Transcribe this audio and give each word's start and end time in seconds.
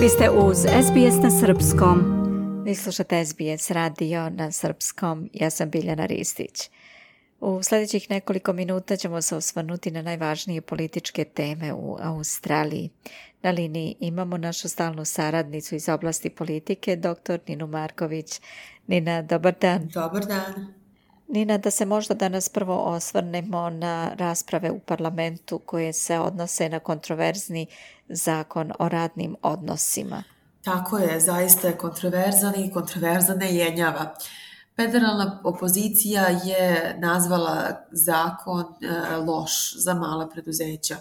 Vi 0.00 0.08
ste 0.08 0.30
uz 0.30 0.56
SBS 0.58 1.22
na 1.22 1.30
Srpskom. 1.30 1.98
Vi 2.64 2.74
slušate 2.74 3.24
SBS 3.24 3.70
radio 3.70 4.30
na 4.30 4.52
Srpskom. 4.52 5.30
Ja 5.32 5.50
sam 5.50 5.70
Biljana 5.70 6.06
Ristić. 6.06 6.70
U 7.40 7.62
sljedećih 7.62 8.10
nekoliko 8.10 8.52
minuta 8.52 8.96
ćemo 8.96 9.22
se 9.22 9.36
osvrnuti 9.36 9.90
na 9.90 10.02
najvažnije 10.02 10.60
političke 10.60 11.24
teme 11.24 11.72
u 11.72 11.96
Australiji. 12.00 12.90
Na 13.42 13.50
liniji 13.50 13.96
imamo 14.00 14.36
našu 14.36 14.68
stalnu 14.68 15.04
saradnicu 15.04 15.74
iz 15.74 15.88
oblasti 15.88 16.30
politike, 16.30 16.96
dr. 16.96 17.38
Ninu 17.48 17.66
Marković. 17.66 18.40
Nina, 18.86 19.22
dobar 19.22 19.54
dan. 19.60 19.88
Dobar 19.94 20.26
dan. 20.26 20.79
Nina, 21.32 21.58
da 21.58 21.70
se 21.70 21.86
možda 21.86 22.14
danas 22.14 22.48
prvo 22.48 22.76
osvrnemo 22.76 23.70
na 23.70 24.10
rasprave 24.14 24.70
u 24.70 24.80
parlamentu 24.80 25.58
koje 25.58 25.92
se 25.92 26.18
odnose 26.18 26.68
na 26.68 26.78
kontroverzni 26.78 27.66
zakon 28.08 28.72
o 28.78 28.88
radnim 28.88 29.36
odnosima. 29.42 30.22
Tako 30.64 30.98
je, 30.98 31.20
zaista 31.20 31.68
je 31.68 31.76
kontroverzan 31.76 32.54
i 32.56 32.72
kontroverzan 32.72 33.38
ne 33.38 33.54
jenjava. 33.54 34.14
Federalna 34.76 35.40
opozicija 35.44 36.22
je 36.44 36.96
nazvala 36.98 37.86
zakon 37.90 38.60
e, 38.60 39.16
loš 39.16 39.76
za 39.76 39.94
mala 39.94 40.28
preduzeća. 40.28 40.96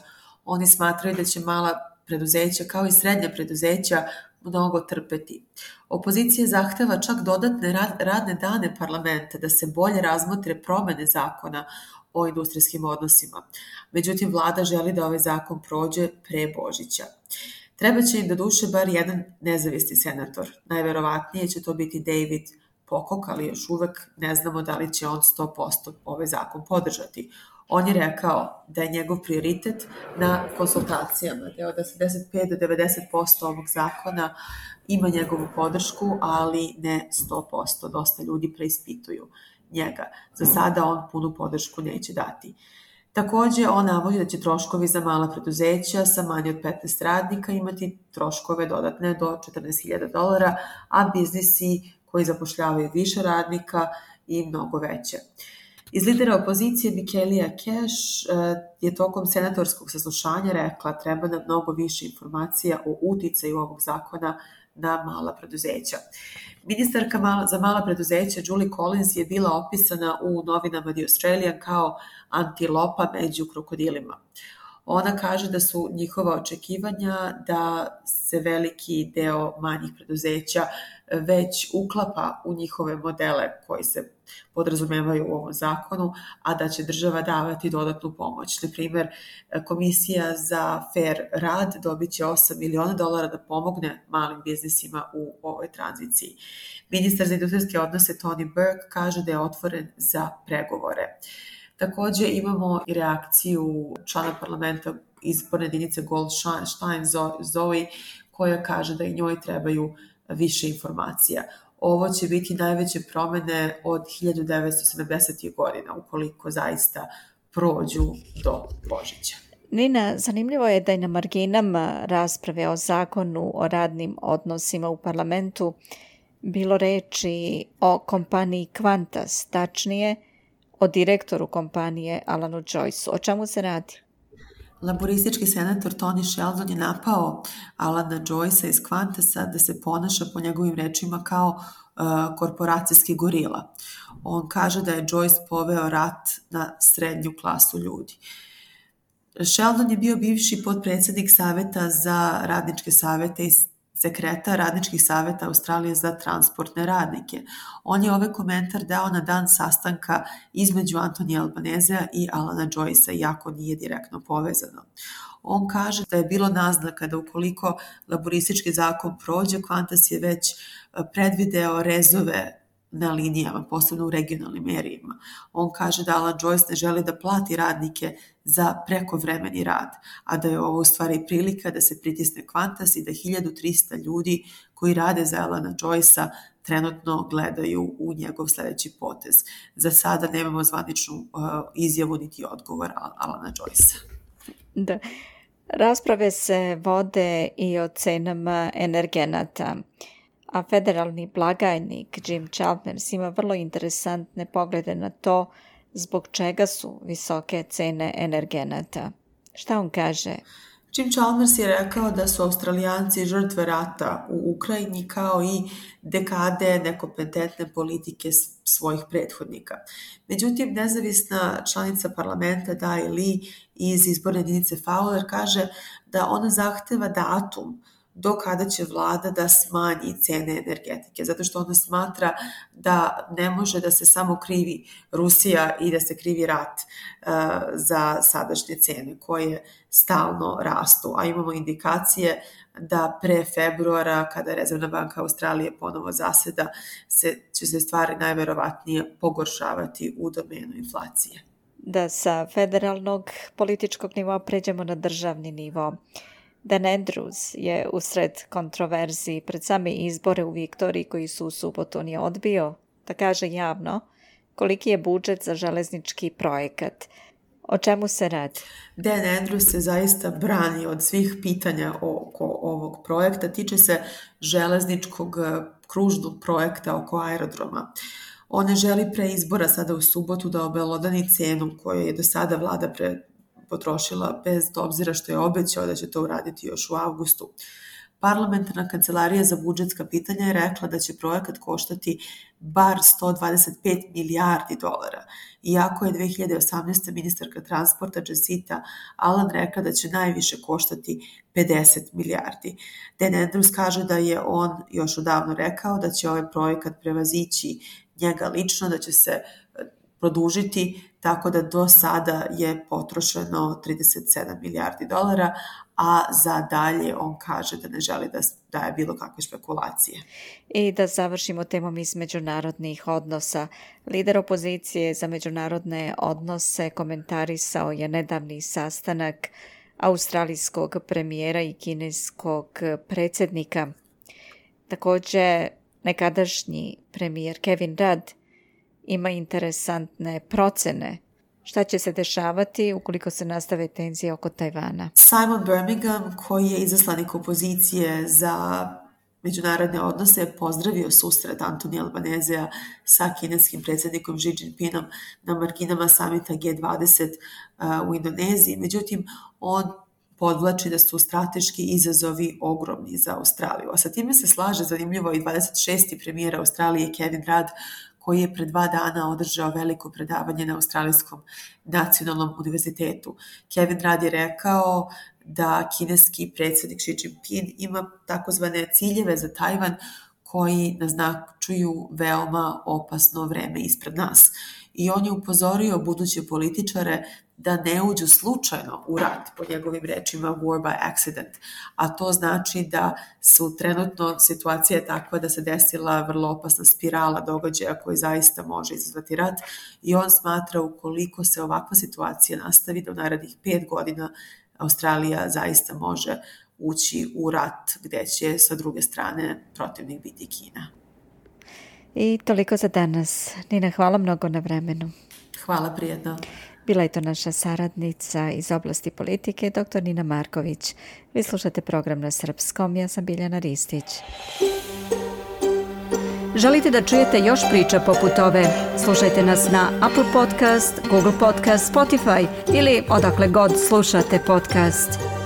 Oni 0.46 0.68
smatraju 0.68 1.16
da 1.16 1.24
će 1.24 1.40
mala 1.40 1.80
preduzeća 2.06 2.64
kao 2.68 2.86
i 2.86 2.92
srednja 2.92 3.30
preduzeća 3.30 4.04
mnogo 4.42 4.80
trpeti. 4.80 5.46
Opozicija 5.90 6.48
zahteva 6.48 7.00
čak 7.00 7.22
dodatne 7.26 7.74
radne 8.00 8.34
dane 8.34 8.76
parlamenta 8.80 9.38
da 9.38 9.50
se 9.50 9.68
bolje 9.76 10.02
razmotre 10.02 10.62
promene 10.62 11.06
zakona 11.06 11.66
o 12.14 12.28
industrijskim 12.28 12.86
odnosima. 12.86 13.48
Međutim, 13.92 14.32
vlada 14.32 14.64
želi 14.64 14.94
da 14.94 15.06
ovaj 15.06 15.20
zakon 15.20 15.62
prođe 15.62 16.08
pre 16.08 16.54
Božića. 16.56 17.04
Treba 17.76 18.02
će 18.02 18.20
im 18.20 18.28
do 18.28 18.36
duše 18.36 18.68
bar 18.68 18.90
jedan 18.90 19.24
nezavisni 19.42 19.96
senator. 19.96 20.52
Najverovatnije 20.66 21.48
će 21.48 21.64
to 21.64 21.74
biti 21.74 22.00
David 22.00 22.48
Pokok, 22.86 23.30
ali 23.30 23.48
još 23.48 23.70
uvek 23.70 24.10
ne 24.18 24.36
znamo 24.36 24.62
da 24.62 24.78
li 24.78 24.94
će 24.94 25.08
on 25.08 25.20
100% 25.20 25.94
ovaj 26.06 26.28
zakon 26.28 26.66
podržati. 26.66 27.32
On 27.72 27.88
je 27.88 27.94
rekao 27.94 28.64
da 28.68 28.82
je 28.82 28.90
njegov 28.90 29.22
prioritet 29.22 29.88
na 30.18 30.44
konsultacijama, 30.58 31.42
da 31.42 31.62
je 31.64 31.68
od 31.68 31.76
85 31.76 32.50
do 32.50 32.68
90% 32.68 33.46
ovog 33.46 33.66
zakona 33.74 34.36
ima 34.88 35.10
njegovu 35.10 35.48
podršku, 35.56 36.18
ali 36.22 36.76
ne 36.78 37.10
100%. 37.30 37.92
Dosta 37.92 38.24
ljudi 38.24 38.54
preispituju 38.54 39.28
njega. 39.72 40.04
Za 40.36 40.46
sada 40.46 40.86
on 40.86 41.04
punu 41.12 41.34
podršku 41.34 41.82
neće 41.82 42.14
dati. 42.14 42.56
Takođe, 43.14 43.68
on 43.70 43.86
navodi 43.86 44.18
da 44.18 44.26
će 44.26 44.40
troškovi 44.40 44.88
za 44.88 45.00
mala 45.00 45.32
preduzeća 45.32 46.06
sa 46.06 46.24
manje 46.24 46.50
od 46.50 46.62
15 46.62 47.04
radnika 47.04 47.52
imati 47.52 47.98
troškove 48.12 48.66
dodatne 48.66 49.14
do 49.14 49.26
14.000 49.26 50.12
dolara, 50.12 50.56
a 50.90 51.10
biznisi 51.14 51.94
koji 52.06 52.26
zapošljavaju 52.26 52.90
više 52.94 53.22
radnika 53.22 53.88
i 54.28 54.46
mnogo 54.46 54.78
veće. 54.78 55.18
Iz 55.92 56.06
lidera 56.06 56.36
opozicije 56.36 56.94
Mikelija 56.96 57.50
Keš 57.58 58.26
e, 58.26 58.30
je 58.82 58.96
tokom 58.96 59.26
senatorskog 59.26 59.92
saslušanja 59.92 60.52
rekla 60.52 60.98
treba 60.98 61.28
nam 61.28 61.42
mnogo 61.46 61.72
više 61.72 62.06
informacija 62.06 62.80
o 62.86 62.98
uticaju 63.02 63.58
ovog 63.58 63.82
zakona 63.82 64.40
na 64.76 65.04
mala 65.04 65.36
preduzeća. 65.36 65.98
Ministarka 66.64 67.46
za 67.52 67.60
mala 67.60 67.82
preduzeća 67.86 68.42
Julie 68.44 68.70
Collins 68.76 69.16
je 69.16 69.26
bila 69.26 69.50
opisana 69.52 70.20
u 70.22 70.44
novinama 70.44 70.94
The 70.94 71.02
Australian 71.02 71.60
kao 71.60 71.98
antilopa 72.30 73.12
među 73.14 73.46
krokodilima. 73.54 74.18
Ona 74.86 75.16
kaže 75.16 75.52
da 75.52 75.60
su 75.60 75.90
njihova 75.92 76.42
očekivanja 76.42 77.44
da 77.48 77.88
se 78.06 78.40
veliki 78.40 79.12
deo 79.16 79.54
manjih 79.62 79.92
preduzeća 79.96 80.68
već 81.12 81.70
uklapa 81.74 82.42
u 82.46 82.54
njihove 82.54 82.96
modele 82.96 83.52
koji 83.68 83.84
se 83.84 84.19
podrazumevaju 84.54 85.26
u 85.30 85.34
ovom 85.36 85.54
zakonu, 85.54 86.14
a 86.42 86.54
da 86.56 86.70
će 86.70 86.84
država 86.84 87.22
davati 87.22 87.70
dodatnu 87.70 88.14
pomoć. 88.18 88.62
Na 88.64 88.70
primer, 88.74 89.08
Komisija 89.66 90.38
za 90.38 90.84
fair 90.94 91.18
rad 91.34 91.76
dobit 91.84 92.12
će 92.12 92.24
8 92.24 92.58
miliona 92.58 92.94
dolara 92.94 93.28
da 93.28 93.38
pomogne 93.38 94.06
malim 94.08 94.42
biznisima 94.46 95.04
u 95.14 95.36
ovoj 95.42 95.72
tranziciji. 95.72 96.38
Ministar 96.90 97.28
za 97.28 97.34
industrijske 97.34 97.80
odnose 97.80 98.18
Tony 98.22 98.46
Burke 98.46 98.90
kaže 98.90 99.24
da 99.24 99.32
je 99.32 99.40
otvoren 99.40 99.88
za 99.98 100.30
pregovore. 100.46 101.20
Takođe 101.78 102.28
imamo 102.28 102.84
i 102.88 102.94
reakciju 102.94 103.94
člana 104.06 104.36
parlamenta 104.40 104.94
izborne 105.22 105.66
jedinice 105.66 106.02
Goldstein 106.02 107.06
Zoe 107.40 107.86
koja 108.32 108.64
kaže 108.64 108.96
da 108.96 109.04
i 109.04 109.14
njoj 109.14 109.42
trebaju 109.42 109.96
više 110.30 110.70
informacija. 110.70 111.44
Ovo 111.82 112.10
će 112.10 112.28
biti 112.28 112.56
najveće 112.56 113.00
promene 113.12 113.76
od 113.84 114.02
1970. 114.02 115.56
godina, 115.56 115.96
ukoliko 115.96 116.52
zaista 116.52 117.08
prođu 117.52 118.04
do 118.44 118.68
Božića. 118.90 119.38
Nina, 119.72 120.18
zanimljivo 120.18 120.68
je 120.68 120.82
da 120.82 120.92
je 120.92 120.98
na 120.98 121.08
marginama 121.08 122.06
rasprave 122.06 122.68
o 122.70 122.76
zakonu 122.76 123.52
o 123.54 123.68
radnim 123.68 124.18
odnosima 124.22 124.90
u 124.90 124.98
parlamentu 124.98 125.74
bilo 126.42 126.78
reči 126.78 127.66
o 127.80 128.00
kompaniji 128.00 128.68
Qantas, 128.74 129.50
tačnije 129.50 130.16
o 130.80 130.88
direktoru 130.88 131.48
kompanije 131.48 132.22
Alanu 132.26 132.58
Joyce. 132.58 133.10
O 133.12 133.18
čemu 133.18 133.46
se 133.46 133.62
radi? 133.62 133.94
Laboristički 134.82 135.46
senator 135.46 135.94
Tony 135.94 136.34
Sheldon 136.34 136.70
je 136.70 136.76
napao 136.76 137.44
Alana 137.80 138.20
Joyce 138.20 138.70
iz 138.70 138.82
Qantasa 138.82 139.52
da 139.52 139.60
se 139.60 139.82
ponaša 139.82 140.26
po 140.34 140.40
njegovim 140.40 140.76
rečima 140.76 141.24
kao 141.24 141.50
uh, 141.50 142.38
korporacijski 142.38 143.16
gorila. 143.16 143.74
On 144.24 144.50
kaže 144.50 144.82
da 144.82 144.92
je 144.92 145.06
Joyce 145.06 145.48
poveo 145.50 145.90
rat 145.90 146.30
na 146.50 146.76
srednju 146.80 147.34
klasu 147.42 147.80
ljudi. 147.80 148.18
Sheldon 149.46 149.92
je 149.92 149.98
bio 149.98 150.16
bivši 150.16 150.62
podpredsednik 150.64 151.32
Saveta 151.32 151.90
za 151.90 152.42
radničke 152.44 152.92
savete 152.92 153.46
iz 153.46 153.68
sekretar 153.94 154.58
radničkih 154.58 155.04
saveta 155.04 155.48
Australije 155.48 155.96
za 155.96 156.12
transportne 156.18 156.86
radnike. 156.86 157.44
On 157.84 158.04
je 158.04 158.14
ovaj 158.14 158.32
komentar 158.32 158.84
dao 158.84 159.10
na 159.10 159.22
dan 159.22 159.48
sastanka 159.48 160.24
između 160.54 160.98
Antonija 160.98 161.42
Albanezea 161.42 162.08
i 162.14 162.28
Alana 162.34 162.68
Joycea, 162.68 163.20
iako 163.20 163.52
nije 163.52 163.76
direktno 163.76 164.20
povezano. 164.20 164.86
On 165.44 165.68
kaže 165.68 166.04
da 166.12 166.18
je 166.18 166.24
bilo 166.24 166.50
naznaka 166.50 167.08
da 167.08 167.18
ukoliko 167.18 167.78
laboristički 168.08 168.74
zakon 168.74 169.18
prođe, 169.26 169.58
Qantas 169.58 170.12
je 170.12 170.20
već 170.20 170.56
predvideo 171.14 171.84
rezove 171.84 172.60
na 172.92 173.12
linijama, 173.12 173.64
posebno 173.70 174.06
u 174.06 174.10
regionalnim 174.10 174.64
merijima. 174.64 175.20
On 175.54 175.72
kaže 175.74 176.04
da 176.04 176.16
Alan 176.18 176.34
Joyce 176.34 176.70
ne 176.70 176.76
želi 176.76 177.04
da 177.04 177.18
plati 177.18 177.56
radnike 177.56 178.18
za 178.44 178.76
prekovremeni 178.88 179.64
rad, 179.64 179.90
a 180.24 180.38
da 180.38 180.48
je 180.48 180.60
ovo 180.60 180.80
u 180.80 180.84
stvari 180.84 181.26
prilika 181.28 181.72
da 181.72 181.82
se 181.82 182.02
pritisne 182.02 182.48
kvantas 182.48 182.96
i 182.96 183.04
da 183.04 183.12
1300 183.12 184.04
ljudi 184.04 184.44
koji 184.74 184.94
rade 184.94 185.26
za 185.26 185.38
Alana 185.44 185.74
Joyce-a 185.82 186.30
trenutno 186.62 187.28
gledaju 187.30 187.96
u 188.00 188.14
njegov 188.14 188.48
sledeći 188.48 188.96
potez. 189.00 189.36
Za 189.76 189.92
sada 189.92 190.28
nemamo 190.28 190.64
zvaničnu 190.64 191.16
uh, 191.16 191.42
izjavu 191.76 192.18
niti 192.18 192.46
odgovor 192.46 192.92
Alana 192.96 193.52
Joyce-a. 193.52 194.19
Da. 194.88 195.00
Rasprave 195.68 196.32
se 196.32 196.76
vode 196.76 197.50
i 197.58 197.80
o 197.80 197.88
cenama 197.88 198.72
energenata 198.74 199.76
a 200.52 200.64
federalni 200.64 201.28
blagajnik 201.28 202.30
Jim 202.30 202.48
Chalmers 202.48 203.14
ima 203.14 203.30
vrlo 203.30 203.54
interesantne 203.54 204.46
poglede 204.46 204.96
na 204.96 205.10
to 205.10 205.52
zbog 205.94 206.28
čega 206.32 206.66
su 206.66 207.00
visoke 207.04 207.64
cene 207.64 208.14
energenata. 208.18 209.12
Šta 209.54 209.80
on 209.80 209.90
kaže? 209.90 210.36
Jim 210.98 211.12
Chalmers 211.12 211.58
je 211.58 211.68
rekao 211.68 212.12
da 212.12 212.28
su 212.28 212.44
australijanci 212.44 213.26
žrtve 213.26 213.66
rata 213.66 214.28
u 214.30 214.54
Ukrajini 214.56 215.08
kao 215.08 215.44
i 215.44 215.70
dekade 216.02 216.82
nekompetentne 216.84 217.74
politike 217.74 218.30
svojih 218.64 219.02
prethodnika. 219.10 219.76
Međutim, 220.28 220.74
nezavisna 220.74 221.64
članica 221.74 222.10
parlamenta 222.10 222.74
Dai 222.74 223.08
Lee 223.08 223.40
iz 223.76 224.08
izborne 224.08 224.40
jedinice 224.40 224.76
Fowler 224.76 225.30
kaže 225.30 225.68
da 226.06 226.28
ona 226.30 226.50
zahteva 226.50 227.08
datum 227.08 227.82
do 228.20 228.38
kada 228.38 228.66
će 228.70 228.84
vlada 228.84 229.32
da 229.32 229.50
smanji 229.50 230.22
cene 230.22 230.58
energetike, 230.58 231.26
zato 231.26 231.44
što 231.44 231.60
ona 231.60 231.74
smatra 231.74 232.34
da 232.74 233.28
ne 233.38 233.50
može 233.50 233.80
da 233.80 233.92
se 233.92 234.06
samo 234.06 234.40
krivi 234.40 234.86
Rusija 235.12 235.78
i 235.80 235.92
da 235.92 236.00
se 236.00 236.18
krivi 236.18 236.46
rat 236.46 236.80
uh, 236.80 237.34
za 237.74 238.22
sadašnje 238.22 238.76
cene 238.76 239.20
koje 239.20 239.64
stalno 239.90 240.60
rastu, 240.62 241.14
a 241.18 241.26
imamo 241.26 241.54
indikacije 241.54 242.42
da 242.80 243.20
pre 243.22 243.46
februara, 243.46 244.30
kada 244.30 244.54
Rezervna 244.54 244.88
banka 244.88 245.22
Australije 245.22 245.78
ponovo 245.80 246.12
zaseda, 246.12 246.68
se, 247.08 247.36
će 247.54 247.66
se 247.66 247.80
stvari 247.80 248.16
najverovatnije 248.16 249.16
pogoršavati 249.20 250.16
u 250.18 250.30
domenu 250.30 250.76
inflacije. 250.76 251.44
Da 251.78 252.10
sa 252.10 252.48
federalnog 252.54 253.30
političkog 253.56 254.12
nivoa 254.16 254.40
pređemo 254.40 254.84
na 254.84 254.96
državni 254.96 255.52
nivo. 255.52 255.96
Dan 256.64 256.86
Andrews 256.86 257.56
je 257.58 257.90
usred 257.94 258.32
kontroverziji 258.50 259.42
pred 259.42 259.64
same 259.64 259.92
izbore 259.92 260.44
u 260.44 260.52
Viktoriji 260.52 261.04
koji 261.04 261.28
su 261.28 261.48
u 261.48 261.52
subotu 261.52 262.04
nije 262.04 262.20
odbio 262.20 262.74
da 263.08 263.14
kaže 263.14 263.52
javno 263.52 264.02
koliki 264.60 264.90
je 264.90 264.98
budžet 264.98 265.44
za 265.44 265.56
železnički 265.56 266.30
projekat. 266.30 267.06
O 267.64 267.78
čemu 267.78 268.08
se 268.08 268.30
radi? 268.30 268.60
Dan 268.96 269.20
Andrews 269.20 269.72
se 269.72 269.80
zaista 269.80 270.32
brani 270.32 270.86
od 270.86 271.04
svih 271.04 271.36
pitanja 271.42 271.94
oko 272.02 272.60
ovog 272.62 273.04
projekta. 273.06 273.52
Tiče 273.52 273.78
se 273.78 274.02
železničkog 274.42 275.38
eh, 275.38 275.62
kružnog 275.88 276.42
projekta 276.42 276.96
oko 276.96 277.20
aerodroma. 277.20 277.94
On 278.50 278.66
ne 278.66 278.76
želi 278.76 279.12
pre 279.14 279.30
izbora 279.30 279.68
sada 279.68 279.94
u 279.94 280.02
subotu 280.02 280.50
da 280.50 280.64
obelodani 280.64 281.30
cenu 281.30 281.78
koju 281.84 282.02
je 282.02 282.14
do 282.14 282.24
sada 282.24 282.56
vlada 282.56 282.90
pre 282.90 283.29
potrošila 283.70 284.42
bez 284.46 284.64
obzira 284.76 285.14
što 285.14 285.32
je 285.32 285.40
obećao 285.40 285.86
da 285.86 285.96
će 285.96 286.12
to 286.12 286.24
uraditi 286.24 286.68
još 286.68 286.90
u 286.90 286.96
avgustu. 286.96 287.54
Parlamentarna 288.20 288.88
kancelarija 288.88 289.44
za 289.44 289.56
budžetska 289.56 290.06
pitanja 290.06 290.46
je 290.46 290.54
rekla 290.54 290.88
da 290.88 291.00
će 291.00 291.18
projekat 291.18 291.58
koštati 291.58 292.20
bar 292.60 292.98
125 293.22 294.14
milijardi 294.14 294.78
dolara, 294.82 295.24
iako 295.64 296.06
je 296.06 296.12
2018. 296.12 297.12
ministarka 297.12 297.62
transporta 297.62 298.22
Jessita 298.28 298.84
Alan 299.16 299.50
rekla 299.54 299.84
da 299.84 299.92
će 299.92 300.10
najviše 300.10 300.62
koštati 300.62 301.44
50 301.56 302.00
milijardi. 302.14 302.76
Dan 303.20 303.34
Andrews 303.34 303.76
kaže 303.76 304.04
da 304.04 304.18
je 304.18 304.42
on 304.42 304.70
još 304.92 305.18
odavno 305.18 305.54
rekao 305.54 305.98
da 305.98 306.12
će 306.12 306.30
ovaj 306.30 306.52
projekat 306.52 306.94
prevazići 307.02 307.80
njega 308.22 308.48
lično, 308.48 308.90
da 308.90 308.98
će 308.98 309.12
se 309.12 309.42
produžiti, 310.20 311.02
tako 311.20 311.50
da 311.50 311.62
do 311.62 311.88
sada 311.88 312.48
je 312.58 312.86
potrošeno 312.90 313.82
37 313.86 314.62
milijardi 314.62 315.08
dolara, 315.08 315.54
a 315.96 316.34
za 316.44 316.68
dalje 316.72 317.16
on 317.16 317.38
kaže 317.40 317.78
da 317.78 317.88
ne 317.88 318.00
želi 318.00 318.30
da 318.34 318.40
daje 318.72 318.92
bilo 318.92 319.16
kakve 319.16 319.42
špekulacije. 319.42 320.22
I 320.70 320.92
da 320.92 321.08
završimo 321.08 321.64
temom 321.64 321.98
iz 321.98 322.16
međunarodnih 322.16 323.08
odnosa. 323.08 323.68
Lider 324.06 324.38
opozicije 324.38 325.14
za 325.14 325.28
međunarodne 325.28 326.14
odnose 326.18 326.90
komentarisao 326.90 327.92
je 327.92 328.08
nedavni 328.08 328.62
sastanak 328.62 329.48
australijskog 329.98 330.96
premijera 331.08 331.62
i 331.62 331.74
kineskog 331.74 332.80
predsjednika. 333.08 333.88
Također, 334.88 335.68
nekadašnji 336.04 336.98
premijer 337.12 337.60
Kevin 337.60 337.96
Rudd 338.00 338.39
ima 339.10 339.30
interesantne 339.30 340.40
procene 340.40 341.18
šta 341.70 341.84
će 341.84 342.00
se 342.00 342.12
dešavati 342.12 342.94
ukoliko 342.94 343.30
se 343.30 343.46
nastave 343.46 343.88
tenzije 343.88 344.34
oko 344.34 344.50
Tajvana. 344.50 345.10
Simon 345.16 345.64
Birmingham, 345.66 346.36
koji 346.48 346.66
je 346.66 346.78
izaslanik 346.78 347.36
opozicije 347.36 348.28
za 348.28 348.88
međunarodne 349.44 350.02
odnose, 350.02 350.42
je 350.42 350.56
pozdravio 350.58 351.12
susret 351.12 351.62
Antonija 351.62 352.04
Albanezea 352.04 352.68
sa 353.04 353.34
kineskim 353.40 353.82
predsjednikom 353.82 354.38
Xi 354.38 354.56
Jinpingom 354.60 355.06
na 355.44 355.56
marginama 355.56 356.08
samita 356.08 356.54
G20 356.54 357.30
uh, 357.30 358.10
u 358.10 358.16
Indoneziji. 358.16 358.78
Međutim, 358.78 359.26
on 359.60 359.84
podvlači 360.38 360.90
da 360.90 361.00
su 361.00 361.20
strateški 361.20 361.84
izazovi 361.84 362.58
ogromni 362.62 363.18
za 363.18 363.36
Australiju. 363.38 363.90
A 363.94 363.98
sa 363.98 364.12
time 364.12 364.34
se 364.34 364.48
slaže 364.48 364.84
zanimljivo 364.84 365.34
i 365.34 365.42
26. 365.42 366.24
premijer 366.24 366.56
Australije 366.56 367.12
Kevin 367.18 367.44
Rudd 367.48 367.70
koji 368.30 368.42
je 368.42 368.54
pre 368.54 368.66
dva 368.66 368.88
dana 368.88 369.30
održao 369.30 369.72
veliko 369.76 370.12
predavanje 370.12 370.66
na 370.66 370.76
Australijskom 370.76 371.40
nacionalnom 371.86 372.52
univerzitetu. 372.60 373.36
Kevin 373.74 373.98
Rudd 374.04 374.24
je 374.24 374.30
rekao 374.30 375.10
da 375.46 375.90
kineski 375.98 376.52
predsjednik 376.56 377.00
Xi 377.00 377.16
Jinping 377.24 377.70
ima 377.78 378.12
takozvane 378.26 378.86
ciljeve 378.94 379.38
za 379.38 379.50
Tajvan 379.54 379.96
koji 380.44 380.98
naznačuju 381.00 382.10
veoma 382.12 382.84
opasno 382.86 383.46
vreme 383.46 383.82
ispred 383.82 384.16
nas. 384.16 384.52
I 385.00 385.10
on 385.10 385.26
je 385.26 385.32
upozorio 385.32 385.98
buduće 385.98 386.48
političare 386.48 387.24
da 387.58 387.76
ne 387.76 388.02
uđu 388.02 388.28
slučajno 388.28 389.04
u 389.08 389.20
rat, 389.20 389.50
po 389.58 389.64
njegovim 389.70 390.06
rečima 390.06 390.48
war 390.48 390.82
by 390.82 390.96
accident, 391.02 391.48
a 391.96 392.16
to 392.16 392.32
znači 392.32 392.84
da 392.92 393.16
su 393.42 393.76
trenutno 393.78 394.40
situacija 394.40 395.00
je 395.00 395.06
takva 395.06 395.40
da 395.40 395.50
se 395.50 395.62
desila 395.62 396.22
vrlo 396.22 396.50
opasna 396.50 396.86
spirala 396.86 397.42
događaja 397.42 398.00
koji 398.00 398.18
zaista 398.18 398.64
može 398.64 398.94
izazvati 398.94 399.36
rat 399.36 399.60
i 400.02 400.16
on 400.16 400.32
smatra 400.32 400.82
ukoliko 400.82 401.44
se 401.44 401.62
ovakva 401.64 401.96
situacija 401.96 402.60
nastavi 402.64 403.02
da 403.02 403.12
u 403.12 403.16
narednih 403.16 403.56
pet 403.64 403.90
godina 403.90 404.34
Australija 404.78 405.50
zaista 405.50 405.94
može 405.94 406.42
ući 406.78 407.34
u 407.36 407.52
rat 407.52 407.92
gde 408.04 408.26
će 408.26 408.58
sa 408.58 408.76
druge 408.76 409.02
strane 409.02 409.72
protivnik 409.76 410.24
biti 410.24 410.48
Kina. 410.48 410.99
I 412.22 412.40
toliko 412.44 412.78
za 412.78 412.88
danas. 412.88 413.56
Nina, 413.72 413.90
hvala 413.90 414.18
mnogo 414.18 414.48
na 414.48 414.60
vremenu. 414.60 415.12
Hvala, 415.66 415.96
prijetno. 415.96 416.38
Bila 416.88 417.04
je 417.04 417.10
to 417.10 417.22
naša 417.22 417.52
saradnica 417.52 418.52
iz 418.52 418.72
oblasti 418.72 419.10
politike, 419.12 419.70
dr. 419.70 420.04
Nina 420.04 420.24
Marković. 420.24 420.96
Vi 421.34 421.44
slušate 421.44 421.82
program 421.82 422.20
na 422.20 422.32
srpskom, 422.32 422.96
ja 422.96 423.08
sam 423.08 423.26
Biljana 423.26 423.60
Ristić. 423.60 424.04
Želite 426.56 426.92
da 426.92 427.02
čujete 427.02 427.40
još 427.40 427.60
priča 427.72 428.00
poput 428.00 428.40
ove? 428.40 428.66
Slušajte 429.04 429.44
nas 429.44 429.72
na 429.72 429.90
Apple 430.02 430.34
Podcast, 430.34 431.02
Google 431.10 431.40
Podcast, 431.40 431.94
Spotify 431.94 432.48
ili 432.74 433.04
odakle 433.10 433.48
god 433.48 433.72
slušate 433.88 434.40
podcast. 434.48 435.39